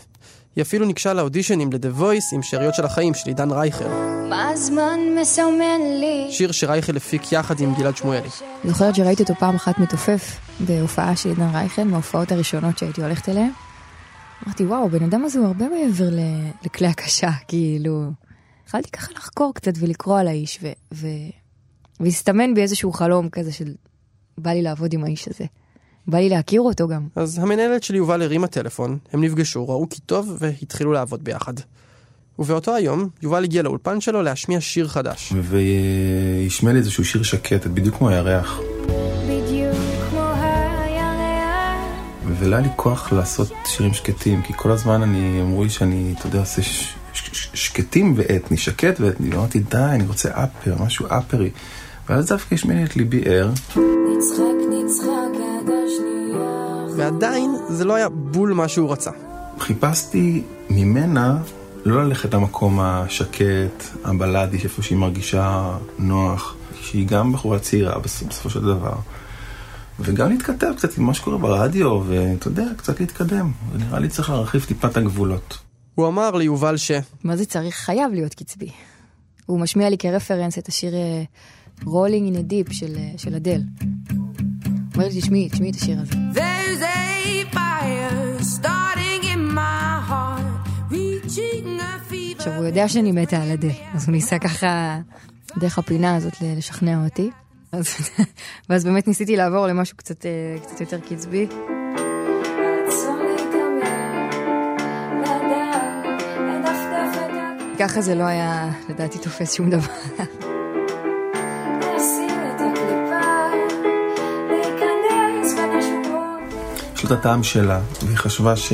היא 0.55 0.62
אפילו 0.62 0.86
ניגשה 0.86 1.13
לאודישנים 1.13 1.69
ל-The 1.74 2.00
Voice 2.00 2.36
עם 2.36 2.41
שאריות 2.43 2.75
של 2.75 2.86
החיים 2.86 3.13
של 3.13 3.27
עידן 3.29 3.51
רייכל. 3.51 3.88
מה 4.29 4.50
הזמן 4.50 5.00
מסמן 5.21 5.81
לי? 6.00 6.27
שיר 6.31 6.51
שרייכל 6.51 6.98
הפיק 6.98 7.31
יחד 7.31 7.59
עם 7.59 7.75
גלעד 7.75 7.98
שמואלי. 7.98 8.29
זוכרת 8.65 8.95
שראיתי 8.95 9.24
אותו 9.24 9.36
פעם 9.36 9.55
אחת 9.55 9.79
מתופף 9.79 10.39
בהופעה 10.59 11.15
של 11.15 11.29
עידן 11.29 11.50
רייכל, 11.53 11.83
מההופעות 11.83 12.31
הראשונות 12.31 12.77
שהייתי 12.77 13.01
הולכת 13.01 13.29
אליהן. 13.29 13.51
אמרתי, 14.45 14.65
וואו, 14.65 14.86
הבן 14.86 15.03
אדם 15.03 15.25
הזה 15.25 15.39
הוא 15.39 15.48
הרבה 15.48 15.65
מעבר 15.69 16.09
ל- 16.09 16.50
לכלי 16.65 16.88
הקשה, 16.88 17.31
כאילו... 17.48 18.12
התחלתי 18.63 18.91
ככה 18.91 19.12
לחקור 19.15 19.53
קצת 19.53 19.71
ולקרוא 19.79 20.19
על 20.19 20.27
האיש, 20.27 20.59
ו... 20.63 20.67
ו... 20.93 21.07
והסתמן 22.00 22.53
בי 22.53 22.62
איזשהו 22.62 22.91
חלום 22.91 23.29
כזה 23.29 23.51
של 23.51 23.74
בא 24.39 24.51
לי 24.51 24.62
לעבוד 24.62 24.93
עם 24.93 25.03
האיש 25.03 25.27
הזה. 25.27 25.46
בא 26.08 26.17
לי 26.17 26.29
להכיר 26.29 26.62
אותו 26.62 26.88
גם. 26.88 27.08
אז 27.15 27.39
המנהלת 27.39 27.84
של 27.84 27.96
יובל 27.96 28.22
הרימה 28.22 28.48
טלפון, 28.48 28.98
הם 29.13 29.24
נפגשו, 29.24 29.69
ראו 29.69 29.88
כי 29.89 30.01
טוב 30.01 30.38
והתחילו 30.39 30.91
לעבוד 30.93 31.24
ביחד. 31.24 31.53
ובאותו 32.39 32.75
היום, 32.75 33.10
יובל 33.22 33.43
הגיע 33.43 33.62
לאולפן 33.63 34.01
שלו 34.01 34.22
להשמיע 34.22 34.62
שיר 34.62 34.88
חדש. 34.88 35.34
וישמע 35.41 36.72
לי 36.74 36.79
איזשהו 36.79 37.05
שיר 37.05 37.24
שקט, 37.24 37.67
בדיוק 37.67 37.96
כמו 37.96 38.10
הירח. 38.10 38.60
בדיוק 39.24 39.75
כמו 40.10 40.19
הירח. 40.22 41.75
ולא 42.39 42.55
היה 42.55 42.65
לי 42.65 42.69
כוח 42.75 43.12
לעשות 43.12 43.51
שירים 43.65 43.93
שקטים, 43.93 44.41
כי 44.41 44.53
כל 44.55 44.72
הזמן 44.72 45.01
אני, 45.01 45.41
אמרו 45.41 45.63
לי 45.63 45.69
שאני, 45.69 46.13
אתה 46.17 46.27
יודע, 46.27 46.39
עושה 46.39 46.62
ש- 46.62 46.93
ש- 47.13 47.29
ש- 47.31 47.50
שקטים 47.53 48.13
ואתני, 48.17 48.58
שקט 48.58 49.00
ואתני, 49.00 49.29
ואמרתי, 49.29 49.60
די, 49.60 49.77
אני 49.77 50.03
רוצה 50.08 50.29
אפר, 50.34 50.75
משהו 50.84 51.05
אפרי. 51.10 51.50
ואז 52.09 52.27
דווקא 52.27 52.55
השמיע 52.55 52.77
לי 52.77 52.83
את 52.83 52.95
ליבי 52.95 53.21
ער, 53.25 53.49
נצחק 54.17 54.41
נצחק 54.71 55.07
עד 55.35 55.69
השנייה. 55.69 56.85
ועדיין, 56.97 57.51
זה 57.69 57.85
לא 57.85 57.95
היה 57.95 58.09
בול 58.09 58.53
מה 58.53 58.67
שהוא 58.67 58.91
רצה. 58.91 59.11
חיפשתי 59.59 60.43
ממנה 60.69 61.37
לא 61.85 62.03
ללכת 62.05 62.33
למקום 62.33 62.79
השקט, 62.79 63.83
הבלאדי, 64.03 64.57
איפה 64.63 64.81
שהיא 64.83 64.97
מרגישה 64.97 65.77
נוח, 65.99 66.55
שהיא 66.81 67.07
גם 67.07 67.31
בחורה 67.33 67.59
צעירה 67.59 67.95
בסופ- 67.99 68.27
בסופו 68.29 68.49
של 68.49 68.61
דבר. 68.61 68.93
וגם 69.99 70.29
להתכתב 70.29 70.71
קצת 70.77 70.97
עם 70.97 71.03
מה 71.03 71.13
שקורה 71.13 71.37
ברדיו, 71.37 72.01
ואתה 72.07 72.47
יודע, 72.47 72.65
קצת 72.77 72.99
להתקדם. 72.99 73.51
ונראה 73.73 73.99
לי 73.99 74.07
צריך 74.09 74.29
להרחיב 74.29 74.63
טיפה 74.63 74.87
את 74.87 74.97
הגבולות. 74.97 75.57
הוא 75.95 76.07
אמר 76.07 76.31
ליובל 76.31 76.77
ש... 76.77 76.91
מה 77.23 77.35
זה 77.37 77.45
צריך? 77.45 77.75
חייב 77.75 78.11
להיות 78.13 78.33
קצבי. 78.33 78.69
הוא 79.45 79.59
משמיע 79.59 79.89
לי 79.89 79.97
כרפרנס 79.97 80.57
את 80.57 80.67
השיר 80.67 80.93
אה, 80.95 81.23
Rolling 81.86 82.27
in 82.27 82.36
a 82.36 82.51
Deep 82.51 82.74
של, 82.74 82.95
אה, 82.98 83.12
של 83.17 83.36
אדל. 83.36 83.62
הוא 84.12 84.17
אומר 84.95 85.07
לי, 85.07 85.21
תשמעי, 85.21 85.50
תשמעי 85.50 85.69
את 85.69 85.75
השיר 85.75 86.00
הזה. 86.00 86.13
There's 86.33 86.81
a 86.81 87.55
fire 87.55 88.43
starting 88.43 89.24
in 89.24 89.55
my 89.55 90.09
heart, 90.09 90.91
reaching 90.91 91.65
a 91.79 92.12
fever. 92.12 92.38
עכשיו, 92.38 92.55
הוא 92.55 92.65
יודע 92.65 92.88
שאני 92.88 93.12
מתה 93.12 93.41
על 93.41 93.51
אדל, 93.51 93.69
אז 93.93 94.05
הוא 94.05 94.12
ניסה 94.12 94.39
ככה, 94.39 95.00
דרך 95.59 95.79
הפינה 95.79 96.15
הזאת, 96.15 96.33
לשכנע 96.41 97.03
אותי. 97.03 97.29
אז, 97.71 97.95
ואז 98.69 98.86
באמת 98.86 99.07
ניסיתי 99.07 99.36
לעבור 99.36 99.67
למשהו 99.67 99.98
קצת, 99.98 100.25
אה, 100.25 100.55
קצת 100.62 100.81
יותר 100.81 101.00
קצבי. 101.00 101.48
ככה 107.79 108.01
זה 108.01 108.15
לא 108.15 108.24
היה, 108.24 108.71
לדעתי, 108.89 109.17
תופס 109.17 109.53
שום 109.53 109.69
דבר. 109.69 109.93
את 117.11 117.13
הטעם 117.19 117.43
שלה, 117.43 117.81
והיא 118.05 118.17
חשבה 118.17 118.55
ש... 118.55 118.73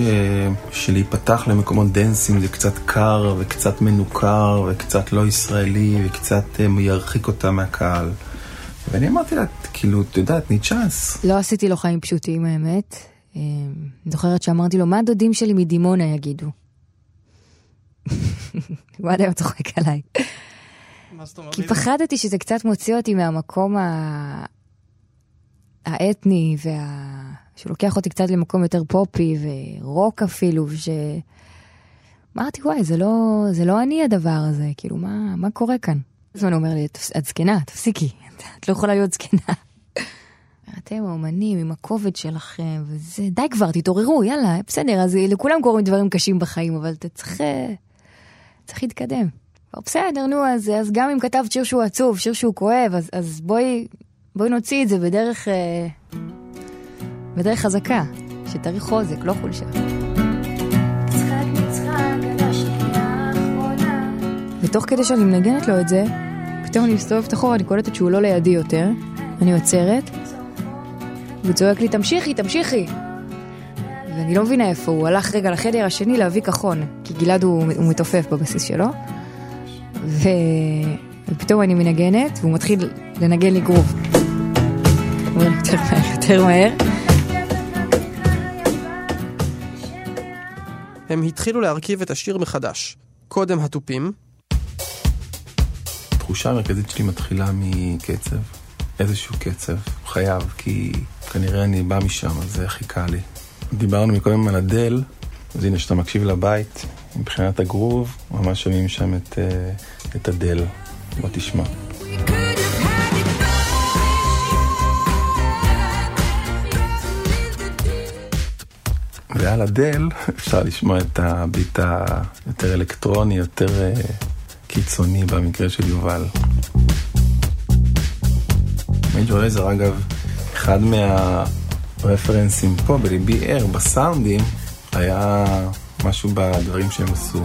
שלהיפתח 0.71 1.47
למקומות 1.47 1.91
דנסים 1.91 2.39
זה 2.39 2.47
קצת 2.47 2.73
קר, 2.85 3.35
וקצת 3.39 3.81
מנוכר, 3.81 4.67
וקצת 4.71 5.11
לא 5.11 5.27
ישראלי, 5.27 6.05
וקצת 6.05 6.43
אה, 6.59 6.65
ירחיק 6.79 7.27
אותה 7.27 7.51
מהקהל. 7.51 8.11
ואני 8.91 9.07
אמרתי 9.07 9.35
לה, 9.35 9.43
כאילו, 9.73 10.01
את 10.01 10.17
יודעת, 10.17 10.47
תני 10.47 10.59
צ'אנס. 10.59 11.25
לא 11.25 11.37
עשיתי 11.37 11.69
לו 11.69 11.77
חיים 11.77 12.01
פשוטים, 12.01 12.45
האמת. 12.45 12.95
אה, 13.35 13.41
אני 14.05 14.11
זוכרת 14.11 14.43
שאמרתי 14.43 14.77
לו, 14.77 14.85
מה 14.85 14.99
הדודים 14.99 15.33
שלי 15.33 15.53
מדימונה 15.53 16.03
יגידו? 16.03 16.47
הוא 18.97 19.11
עד 19.11 19.21
היום 19.21 19.33
צוחק 19.33 19.77
עליי. 19.77 20.01
מה 21.11 21.25
זאת 21.25 21.37
אומרת? 21.37 21.55
כי 21.55 21.63
פחדתי 21.63 22.17
שזה 22.17 22.37
קצת 22.37 22.65
מוציא 22.65 22.95
אותי 22.95 23.13
מהמקום 23.13 23.77
ה... 23.77 24.45
האתני, 25.85 26.55
וה... 26.65 27.34
שלוקח 27.55 27.95
אותי 27.95 28.09
קצת 28.09 28.29
למקום 28.29 28.63
יותר 28.63 28.83
פופי 28.87 29.37
ורוק 29.81 30.21
אפילו, 30.23 30.67
ש... 30.75 30.89
אמרתי, 32.37 32.61
וואי, 32.61 32.83
זה 32.83 32.97
לא, 32.97 33.43
זה 33.51 33.65
לא 33.65 33.83
אני 33.83 34.03
הדבר 34.03 34.39
הזה, 34.49 34.69
כאילו, 34.77 34.97
מה, 34.97 35.35
מה 35.37 35.51
קורה 35.51 35.77
כאן? 35.77 35.97
אז 36.35 36.43
הוא 36.43 36.53
אומר 36.53 36.69
לי, 36.73 36.87
"תפס- 36.87 37.11
את 37.17 37.25
זקנה, 37.25 37.59
תפסיקי, 37.65 38.09
את 38.59 38.67
לא 38.67 38.73
יכולה 38.73 38.93
להיות 38.95 39.13
זקנה. 39.13 39.53
אתם 40.77 41.05
האומנים 41.05 41.57
עם 41.59 41.71
הכובד 41.71 42.15
שלכם, 42.15 42.83
וזה, 42.87 43.23
די 43.31 43.49
כבר, 43.51 43.71
תתעוררו, 43.71 44.23
יאללה, 44.23 44.57
בסדר, 44.67 44.99
אז 45.01 45.15
לכולם 45.15 45.61
קורים 45.61 45.85
דברים 45.85 46.09
קשים 46.09 46.39
בחיים, 46.39 46.75
אבל 46.75 46.93
אתה 46.93 47.09
צריך, 47.09 47.41
אה, 47.41 47.73
צריך 48.65 48.83
להתקדם. 48.83 49.27
כבר 49.71 49.81
בסדר, 49.85 50.25
נו, 50.27 50.45
אז, 50.45 50.69
אז 50.69 50.89
גם 50.91 51.09
אם 51.09 51.19
כתבת 51.19 51.51
שיר 51.51 51.63
שהוא 51.63 51.81
עצוב, 51.81 52.19
שיר 52.19 52.33
שהוא 52.33 52.55
כואב, 52.55 52.91
אז, 52.93 53.09
אז 53.13 53.41
בואי, 53.41 53.87
בואי 54.35 54.49
נוציא 54.49 54.83
את 54.83 54.89
זה 54.89 54.99
בדרך, 54.99 55.47
אה, 55.47 55.87
בדרך 57.37 57.59
חזקה, 57.59 58.03
שתריך 58.51 58.83
חוזק, 58.83 59.17
לא 59.23 59.33
חולשה. 59.41 59.65
ותוך 64.61 64.85
כדי 64.87 65.03
שאני 65.03 65.23
מנגנת 65.23 65.67
לו 65.67 65.79
את 65.79 65.87
זה, 65.87 66.03
פתאום 66.65 66.85
אני 66.85 66.93
מסתובבת 66.93 67.33
אחורה, 67.33 67.55
אני 67.55 67.63
קולטת 67.63 67.95
שהוא 67.95 68.11
לא 68.11 68.21
לידי 68.21 68.49
יותר, 68.49 68.89
אני 69.41 69.53
עוצרת, 69.53 70.09
והוא 71.43 71.53
צועק 71.53 71.79
לי, 71.79 71.87
תמשיכי, 71.87 72.33
תמשיכי. 72.33 72.85
ואני 74.07 74.35
לא 74.35 74.43
מבינה 74.43 74.69
איפה, 74.69 74.91
הוא 74.91 75.07
הלך 75.07 75.35
רגע 75.35 75.51
לחדר 75.51 75.85
השני 75.85 76.17
להביא 76.17 76.41
כחון, 76.41 76.83
כי 77.03 77.13
גלעד 77.13 77.43
הוא, 77.43 77.63
הוא 77.75 77.89
מתעופף 77.89 78.25
בבסיס 78.31 78.63
שלו. 78.63 78.87
ו... 80.03 80.29
ופתאום 81.29 81.61
אני 81.61 81.73
מנגנת, 81.73 82.39
והוא 82.41 82.53
מתחיל 82.53 82.89
לנגן 83.21 83.53
לי 83.53 83.61
גרוב. 83.61 83.93
הוא 85.35 85.43
יותר 85.43 85.77
מהר, 85.77 86.11
יותר 86.11 86.45
מהר. 86.45 86.94
הם 91.09 91.23
התחילו 91.23 91.61
להרכיב 91.61 92.01
את 92.01 92.11
השיר 92.11 92.37
מחדש. 92.37 92.97
קודם 93.27 93.59
התופים, 93.59 94.11
התחושה 96.11 96.49
המרכזית 96.49 96.89
שלי 96.89 97.03
מתחילה 97.03 97.49
מקצב, 97.53 98.35
איזשהו 98.99 99.35
קצב, 99.39 99.75
חייב, 100.05 100.53
כי 100.57 100.91
כנראה 101.31 101.63
אני 101.63 101.83
בא 101.83 101.99
משם, 102.05 102.39
אז 102.41 102.55
זה 102.55 102.65
הכי 102.65 102.85
קל 102.85 103.05
לי. 103.05 103.19
דיברנו 103.73 104.13
מקודם 104.13 104.47
על 104.47 104.55
הדל, 104.55 105.01
אז 105.55 105.63
הנה, 105.63 105.77
כשאתה 105.77 105.95
מקשיב 105.95 106.23
לבית, 106.23 106.85
מבחינת 107.15 107.59
הגרוב, 107.59 108.17
ממש 108.31 108.63
שומעים 108.63 108.87
שם 108.87 109.13
את, 109.13 109.39
אה, 109.39 109.71
את 110.15 110.27
הדל. 110.27 110.65
בוא 111.21 111.29
תשמע. 111.33 111.84
ועל 119.45 119.61
הדל 119.61 120.09
אפשר 120.29 120.63
לשמוע 120.63 120.97
את 120.97 121.19
הביט 121.19 121.79
היותר 121.79 122.73
אלקטרוני, 122.73 123.37
יותר 123.37 123.81
אה, 123.81 123.93
קיצוני 124.67 125.25
במקרה 125.25 125.69
של 125.69 125.89
יובל. 125.89 126.25
מייג'ור 129.15 129.39
לייזר 129.39 129.71
אגב, 129.71 130.01
אחד 130.53 130.79
מהרפרנסים 130.81 132.75
פה 132.85 132.97
בליבי 132.97 133.39
ער, 133.45 133.65
בסאונדים, 133.65 134.41
היה 134.93 135.45
משהו 136.03 136.29
בדברים 136.33 136.91
שהם 136.91 137.07
עשו. 137.13 137.39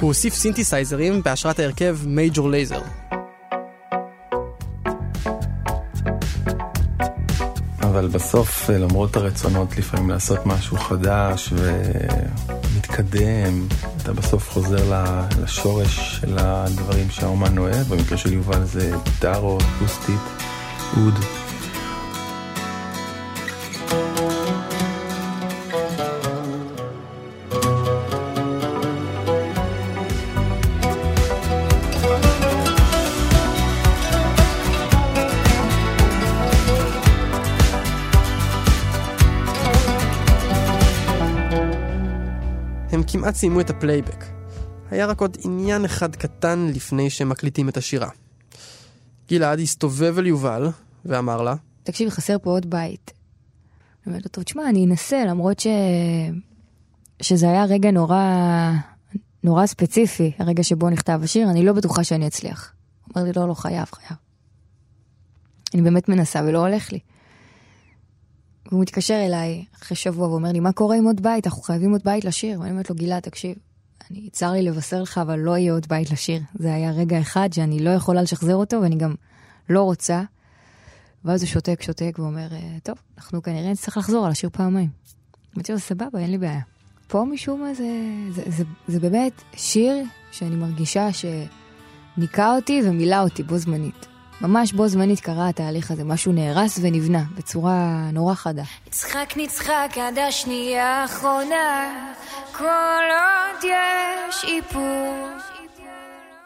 הוא 0.00 0.08
הוסיף 0.08 0.34
סינתסייזרים 0.34 1.22
בהשראת 1.22 1.58
ההרכב 1.58 1.98
מייג'ור 2.06 2.50
לייזר. 2.50 2.80
אבל 7.94 8.08
בסוף, 8.08 8.70
אה, 8.70 8.78
למרות 8.78 9.16
הרצונות 9.16 9.78
לפעמים 9.78 10.10
לעשות 10.10 10.46
משהו 10.46 10.76
חדש 10.76 11.52
ומתקדם, 11.52 13.66
אתה 14.02 14.12
בסוף 14.12 14.50
חוזר 14.50 14.92
לשורש 15.42 16.18
של 16.20 16.36
הדברים 16.38 17.10
שהאומן 17.10 17.58
אוהב. 17.58 17.86
במקרה 17.88 18.18
של 18.18 18.32
יובל 18.32 18.64
זה 18.64 18.92
גיטרות, 19.04 19.62
אקוסטית, 19.76 20.20
אוד. 20.96 21.43
כמעט 43.24 43.34
סיימו 43.34 43.60
את 43.60 43.70
הפלייבק. 43.70 44.24
היה 44.90 45.06
רק 45.06 45.20
עוד 45.20 45.36
עניין 45.44 45.84
אחד 45.84 46.16
קטן 46.16 46.70
לפני 46.74 47.10
שהם 47.10 47.28
מקליטים 47.28 47.68
את 47.68 47.76
השירה. 47.76 48.08
גלעד 49.28 49.58
הסתובב 49.58 50.18
אל 50.18 50.26
יובל 50.26 50.68
ואמר 51.04 51.42
לה, 51.42 51.54
תקשיב, 51.82 52.08
חסר 52.08 52.36
פה 52.42 52.50
עוד 52.50 52.70
בית. 52.70 53.10
אני 53.10 54.12
אומרת 54.12 54.24
לו, 54.24 54.28
טוב, 54.28 54.44
תשמע, 54.44 54.68
אני 54.68 54.86
אנסה, 54.86 55.24
למרות 55.24 55.60
ש... 55.60 55.66
שזה 57.22 57.46
היה 57.50 57.64
רגע 57.64 57.90
נורא, 57.90 58.22
נורא 59.44 59.66
ספציפי, 59.66 60.32
הרגע 60.38 60.62
שבו 60.62 60.90
נכתב 60.90 61.20
השיר, 61.22 61.50
אני 61.50 61.64
לא 61.64 61.72
בטוחה 61.72 62.04
שאני 62.04 62.26
אצליח. 62.26 62.72
אומר 63.14 63.26
לי, 63.26 63.32
לא, 63.36 63.48
לא, 63.48 63.54
חייב, 63.54 63.86
חייב. 63.92 64.18
אני 65.74 65.82
באמת 65.82 66.08
מנסה 66.08 66.40
ולא 66.46 66.58
הולך 66.58 66.92
לי. 66.92 66.98
והוא 68.68 68.82
מתקשר 68.82 69.14
אליי 69.26 69.64
אחרי 69.82 69.96
שבוע 69.96 70.28
ואומר 70.28 70.52
לי, 70.52 70.60
מה 70.60 70.72
קורה 70.72 70.96
עם 70.96 71.04
עוד 71.04 71.22
בית? 71.22 71.46
אנחנו 71.46 71.62
חייבים 71.62 71.92
עוד 71.92 72.00
בית 72.04 72.24
לשיר. 72.24 72.60
ואני 72.60 72.70
אומרת 72.70 72.90
לו, 72.90 72.96
גלעד, 72.96 73.22
תקשיב, 73.22 73.56
אני, 74.10 74.30
צר 74.30 74.52
לי 74.52 74.62
לבשר 74.62 75.02
לך, 75.02 75.18
אבל 75.18 75.38
לא 75.38 75.56
יהיה 75.56 75.72
עוד 75.72 75.86
בית 75.88 76.10
לשיר. 76.10 76.40
זה 76.54 76.74
היה 76.74 76.90
רגע 76.90 77.20
אחד 77.20 77.52
שאני 77.52 77.78
לא 77.78 77.90
יכולה 77.90 78.22
לשחזר 78.22 78.54
אותו, 78.54 78.80
ואני 78.82 78.96
גם 78.96 79.14
לא 79.70 79.82
רוצה. 79.82 80.22
ואז 81.24 81.42
הוא 81.42 81.48
שותק, 81.48 81.82
שותק, 81.82 82.16
ואומר, 82.18 82.52
"אה, 82.52 82.76
טוב, 82.82 82.96
אנחנו 83.18 83.42
כנראה 83.42 83.70
נצטרך 83.72 83.96
לחזור 83.96 84.26
על 84.26 84.32
השיר 84.32 84.50
פעמיים. 84.52 84.88
אמרתי 85.54 85.72
לו, 85.72 85.78
סבבה, 85.78 86.18
אין 86.18 86.30
לי 86.30 86.38
בעיה. 86.38 86.60
פה 87.08 87.24
משום 87.24 87.60
מה 87.60 87.74
זה, 87.74 87.88
זה, 88.30 88.42
זה, 88.46 88.64
זה 88.88 89.00
באמת 89.00 89.42
שיר 89.56 89.96
שאני 90.32 90.56
מרגישה 90.56 91.08
שניקה 91.12 92.54
אותי 92.54 92.80
ומילא 92.84 93.22
אותי 93.22 93.42
בו 93.42 93.58
זמנית. 93.58 94.13
ממש 94.40 94.72
בו 94.72 94.88
זמנית 94.88 95.20
קרה 95.20 95.48
התהליך 95.48 95.90
הזה, 95.90 96.04
משהו 96.04 96.32
נהרס 96.32 96.78
ונבנה 96.82 97.22
בצורה 97.36 98.08
נורא 98.12 98.34
חדה. 98.34 98.62
נצחק 98.86 99.34
נצחק 99.36 99.90
עד 100.00 100.18
השנייה 100.18 100.86
האחרונה, 101.02 101.90
כל 102.52 103.04
עוד 103.10 103.64
יש 103.64 104.44
איפור. 104.44 105.28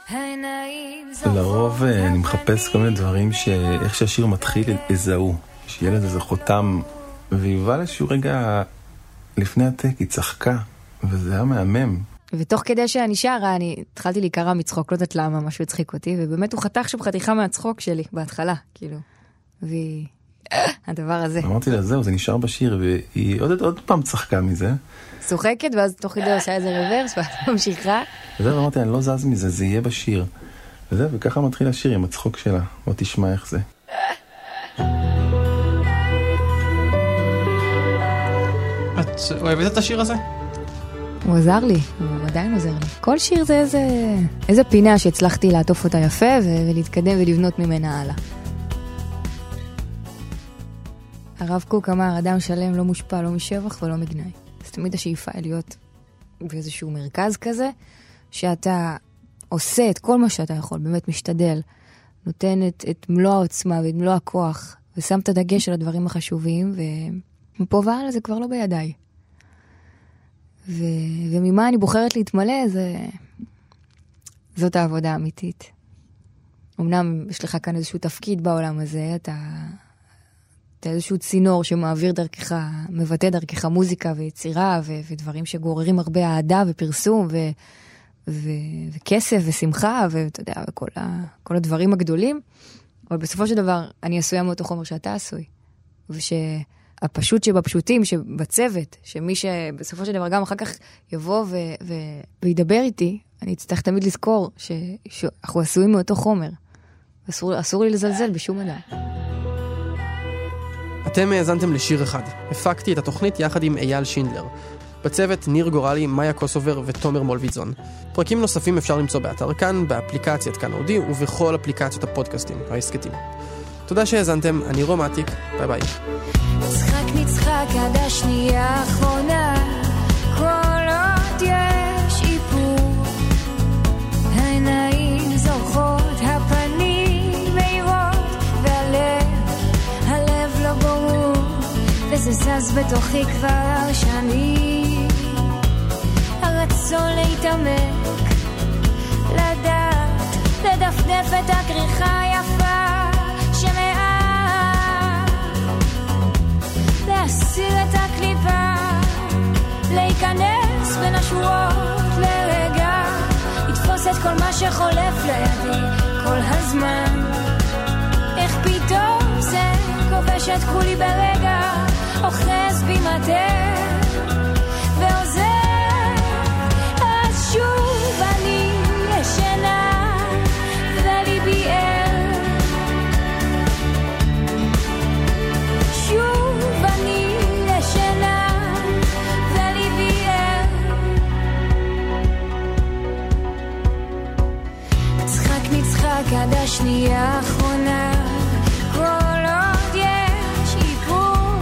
העיניים 0.08 1.12
לרוב 1.34 1.84
אה, 1.84 2.06
אני 2.06 2.18
מחפש 2.18 2.68
כל 2.68 2.78
מיני 2.78 2.96
דברים 2.96 3.32
שאיך 3.32 3.94
שהשיר 3.94 4.26
מתחיל 4.26 4.76
יזהו. 4.90 5.34
שיהיה 5.66 5.92
לזה 5.92 6.06
איזה 6.06 6.20
חותם. 6.20 6.80
ויובל 7.32 7.80
איזשהו 7.80 8.08
רגע 8.08 8.62
לפני 9.36 9.66
הטק 9.66 9.98
היא 9.98 10.08
צחקה, 10.08 10.56
וזה 11.04 11.32
היה 11.34 11.44
מהמם. 11.44 11.98
ותוך 12.32 12.62
כדי 12.64 12.88
שאני 12.88 13.16
שרה, 13.16 13.56
אני 13.56 13.76
התחלתי 13.92 14.20
להיקרע 14.20 14.54
מצחוק, 14.54 14.92
לא 14.92 14.94
יודעת 14.94 15.16
למה, 15.16 15.40
משהו 15.40 15.62
הצחיק 15.62 15.92
אותי, 15.92 16.16
ובאמת 16.18 16.52
הוא 16.52 16.62
חתך 16.62 16.88
שם 16.88 17.02
חתיכה 17.02 17.34
מהצחוק 17.34 17.80
שלי 17.80 18.02
בהתחלה, 18.12 18.54
כאילו. 18.74 18.96
והיא... 19.62 20.06
הדבר 20.86 21.12
הזה. 21.12 21.40
אמרתי 21.44 21.70
לה, 21.70 21.82
זהו, 21.82 22.02
זה 22.02 22.10
נשאר 22.10 22.36
בשיר, 22.36 22.78
והיא 22.80 23.40
עוד, 23.40 23.62
עוד 23.62 23.80
פעם 23.80 24.02
צחקה 24.02 24.40
מזה. 24.40 24.72
צוחקת, 25.20 25.70
ואז 25.76 25.94
תוך 25.94 26.12
כדי 26.12 26.32
עושה 26.32 26.56
איזה 26.56 26.68
רוורס, 26.68 27.14
ואז 27.16 27.26
ממשיכה. 27.48 28.02
וזהו, 28.40 28.58
אמרתי, 28.58 28.80
אני 28.80 28.92
לא 28.92 29.00
זז 29.00 29.24
מזה, 29.24 29.48
זה 29.48 29.64
יהיה 29.64 29.80
בשיר. 29.80 30.24
וזהו, 30.92 31.08
וככה 31.12 31.40
מתחיל 31.40 31.68
השיר 31.68 31.94
עם 31.94 32.04
הצחוק 32.04 32.36
שלה. 32.36 32.60
בוא 32.86 32.94
תשמע 32.96 33.32
איך 33.32 33.48
זה. 33.48 33.58
את 39.00 39.20
אוהבת 39.40 39.72
את 39.72 39.76
השיר 39.76 40.00
הזה? 40.00 40.14
הוא 41.28 41.36
עזר 41.36 41.58
לי, 41.64 41.78
הוא 41.98 42.08
עדיין 42.26 42.54
עוזר 42.54 42.72
לי. 42.72 42.86
כל 43.00 43.18
שיר 43.18 43.44
זה 43.44 43.60
איזה, 43.60 43.88
איזה 44.48 44.64
פינה 44.64 44.98
שהצלחתי 44.98 45.50
לעטוף 45.50 45.84
אותה 45.84 45.98
יפה 45.98 46.38
ולהתקדם 46.44 47.16
ולבנות 47.20 47.58
ממנה 47.58 48.00
הלאה. 48.00 48.14
הרב 51.38 51.64
קוק 51.68 51.88
אמר, 51.88 52.18
אדם 52.18 52.40
שלם 52.40 52.74
לא 52.74 52.84
מושפע 52.84 53.22
לא 53.22 53.30
משבח 53.30 53.82
ולא 53.82 53.96
מגנאי. 53.96 54.30
אז 54.64 54.70
תמיד 54.70 54.94
השאיפה 54.94 55.30
היא 55.34 55.42
להיות 55.42 55.76
באיזשהו 56.40 56.90
מרכז 56.90 57.36
כזה, 57.36 57.70
שאתה 58.30 58.96
עושה 59.48 59.90
את 59.90 59.98
כל 59.98 60.18
מה 60.18 60.28
שאתה 60.28 60.54
יכול, 60.54 60.78
באמת 60.78 61.08
משתדל, 61.08 61.60
נותן 62.26 62.68
את, 62.68 62.84
את 62.90 63.06
מלוא 63.08 63.32
העוצמה 63.32 63.80
ואת 63.84 63.94
מלוא 63.94 64.12
הכוח, 64.12 64.76
ושם 64.96 65.18
את 65.18 65.28
הדגש 65.28 65.68
על 65.68 65.74
הדברים 65.74 66.06
החשובים, 66.06 66.74
ומפה 67.58 67.82
והלאה 67.84 68.10
זה 68.10 68.20
כבר 68.20 68.38
לא 68.38 68.46
בידיי. 68.46 68.92
ו... 70.68 70.82
וממה 71.32 71.68
אני 71.68 71.78
בוחרת 71.78 72.16
להתמלא, 72.16 72.68
זה... 72.68 72.96
זאת 74.56 74.76
העבודה 74.76 75.12
האמיתית. 75.12 75.72
אמנם 76.80 77.24
יש 77.30 77.44
לך 77.44 77.56
כאן 77.62 77.76
איזשהו 77.76 77.98
תפקיד 77.98 78.42
בעולם 78.42 78.78
הזה, 78.78 79.12
אתה, 79.14 79.36
אתה 80.80 80.90
איזשהו 80.90 81.18
צינור 81.18 81.64
שמעביר 81.64 82.12
דרכך, 82.12 82.54
מבטא 82.88 83.30
דרכך 83.30 83.64
מוזיקה 83.64 84.12
ויצירה 84.16 84.80
ו... 84.84 84.92
ודברים 85.10 85.46
שגוררים 85.46 85.98
הרבה 85.98 86.26
אהדה 86.26 86.62
ופרסום 86.66 87.28
ו... 87.30 87.36
ו... 88.28 88.50
וכסף 88.92 89.42
ושמחה 89.44 90.06
ואתה 90.10 90.40
יודע, 90.40 90.54
וכל 90.68 90.86
ה... 90.96 91.24
כל 91.42 91.56
הדברים 91.56 91.92
הגדולים, 91.92 92.40
אבל 93.10 93.18
בסופו 93.18 93.46
של 93.46 93.54
דבר 93.54 93.90
אני 94.02 94.18
עשויה 94.18 94.42
מאותו 94.42 94.64
חומר 94.64 94.84
שאתה 94.84 95.14
עשוי. 95.14 95.44
וש... 96.10 96.32
הפשוט 97.02 97.44
שבפשוטים, 97.44 98.04
שבצוות, 98.04 98.96
שמי 99.02 99.34
שבסופו 99.34 100.06
של 100.06 100.12
דבר 100.12 100.28
גם 100.28 100.42
אחר 100.42 100.54
כך 100.54 100.72
יבוא 101.12 101.44
ו- 101.48 101.56
ו- 101.82 102.20
וידבר 102.42 102.80
איתי, 102.80 103.18
אני 103.42 103.52
אצטרך 103.52 103.80
תמיד 103.80 104.04
לזכור 104.04 104.50
ש- 104.56 104.72
שאנחנו 105.08 105.60
עשויים 105.60 105.92
מאותו 105.92 106.14
חומר. 106.14 106.48
אסור, 107.30 107.60
אסור 107.60 107.84
לי 107.84 107.90
לזלזל 107.90 108.30
בשום 108.30 108.58
אדם. 108.60 108.78
אתם 111.06 111.32
האזנתם 111.32 111.72
לשיר 111.74 112.02
אחד. 112.02 112.22
הפקתי 112.50 112.92
את 112.92 112.98
התוכנית 112.98 113.40
יחד 113.40 113.62
עם 113.62 113.76
אייל 113.76 114.04
שינדלר. 114.04 114.44
בצוות 115.04 115.48
ניר 115.48 115.68
גורלי, 115.68 116.06
מאיה 116.06 116.32
קוסובר 116.32 116.82
ותומר 116.86 117.22
מולוידזון. 117.22 117.72
פרקים 118.12 118.40
נוספים 118.40 118.78
אפשר 118.78 118.98
למצוא 118.98 119.20
באתר 119.20 119.54
כאן, 119.54 119.88
באפליקציית 119.88 120.56
כאן 120.56 120.72
אודיו 120.72 120.98
ובכל 120.98 121.54
אפליקציות 121.54 122.04
הפודקאסטים, 122.04 122.58
ההסכתים. 122.70 123.12
תודה 123.88 124.06
שהאזנתם, 124.06 124.60
אני 124.70 124.82
רום 124.82 125.00
אטיק, 125.00 125.30
ביי 125.58 125.66
ביי. 125.66 125.80
נצחק 126.58 127.14
נצחק 127.14 127.66
עד 127.78 127.96
השנייה 127.96 128.66
האחרונה, 128.66 129.54
כל 130.38 130.88
עוד 130.88 131.42
יש 131.42 132.22
איפור. 132.22 133.04
העיניים 134.34 135.36
זורחות, 135.36 136.20
הפנים 136.22 137.54
מהירות, 137.54 138.42
והלב, 138.62 139.26
הלב 140.06 140.50
לא 140.62 140.72
ברור, 140.72 141.32
וזה 142.10 142.32
זז 142.32 142.78
בתוכי 142.78 143.24
כבר 143.24 143.92
שנים. 143.92 145.08
הרצון 146.42 147.10
להתעמק, 147.16 148.28
לדעת, 149.32 150.36
לדפדף 150.64 151.26
את 151.38 151.50
הכריכה 151.50 152.27
להסיר 157.58 157.82
את 157.82 157.94
הקליפה, 157.94 158.74
להיכנס 159.90 160.96
בין 160.96 161.14
השורות 161.14 162.18
לרגע, 162.18 163.02
לתפוס 163.68 164.06
את 164.06 164.22
כל 164.22 164.34
מה 164.40 164.52
שחולף 164.52 165.24
לידי 165.24 165.80
כל 166.24 166.38
הזמן. 166.48 167.22
איך 168.36 168.58
פתאום 168.62 169.40
זה 169.40 169.72
כובש 170.10 170.48
את 170.48 170.64
כולי 170.72 170.96
ברגע, 170.96 171.60
אוחז 172.24 172.82
במטה. 172.82 174.07
שנייה 196.78 197.40
אחרונה 197.40 198.12
כל 198.94 199.42
עוד 199.44 199.94
יש 199.94 200.76
איפור 200.76 201.60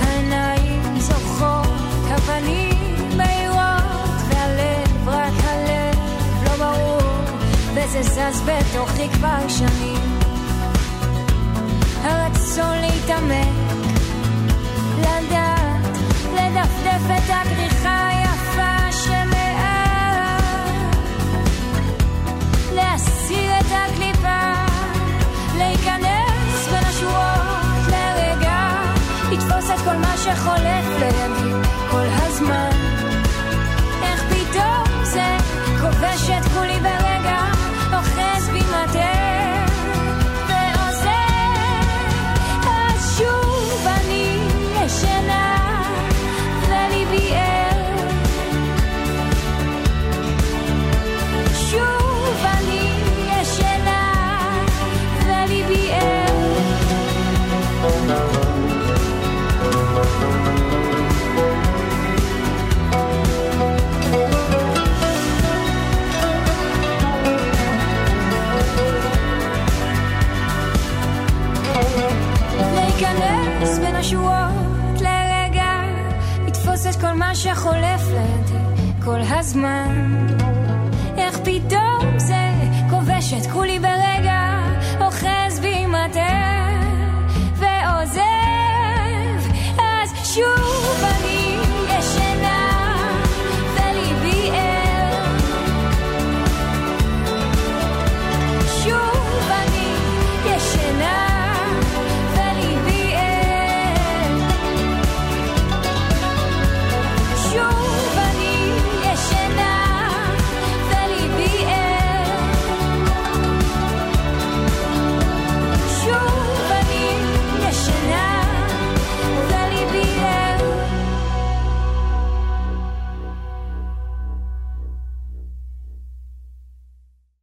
העיניים 0.00 0.82
זוכרות 0.98 1.66
הפנים 2.10 3.16
מהירות 3.16 4.20
והלב 4.28 5.08
רק 5.08 5.32
הלב 5.44 5.98
לא 6.44 6.56
ברור 6.56 7.12
וזה 7.74 8.02
זז 8.02 8.42
בתוכי 8.42 9.08
כבר 9.08 9.48
שנים. 9.48 10.18
הרצון 12.02 12.78
להתעמק 12.80 13.76
לדעת 14.98 15.96
לדפדף 16.34 17.04
את 17.16 17.30
הגריחה 17.30 17.75
bajo 30.36 30.56
la 30.62 30.65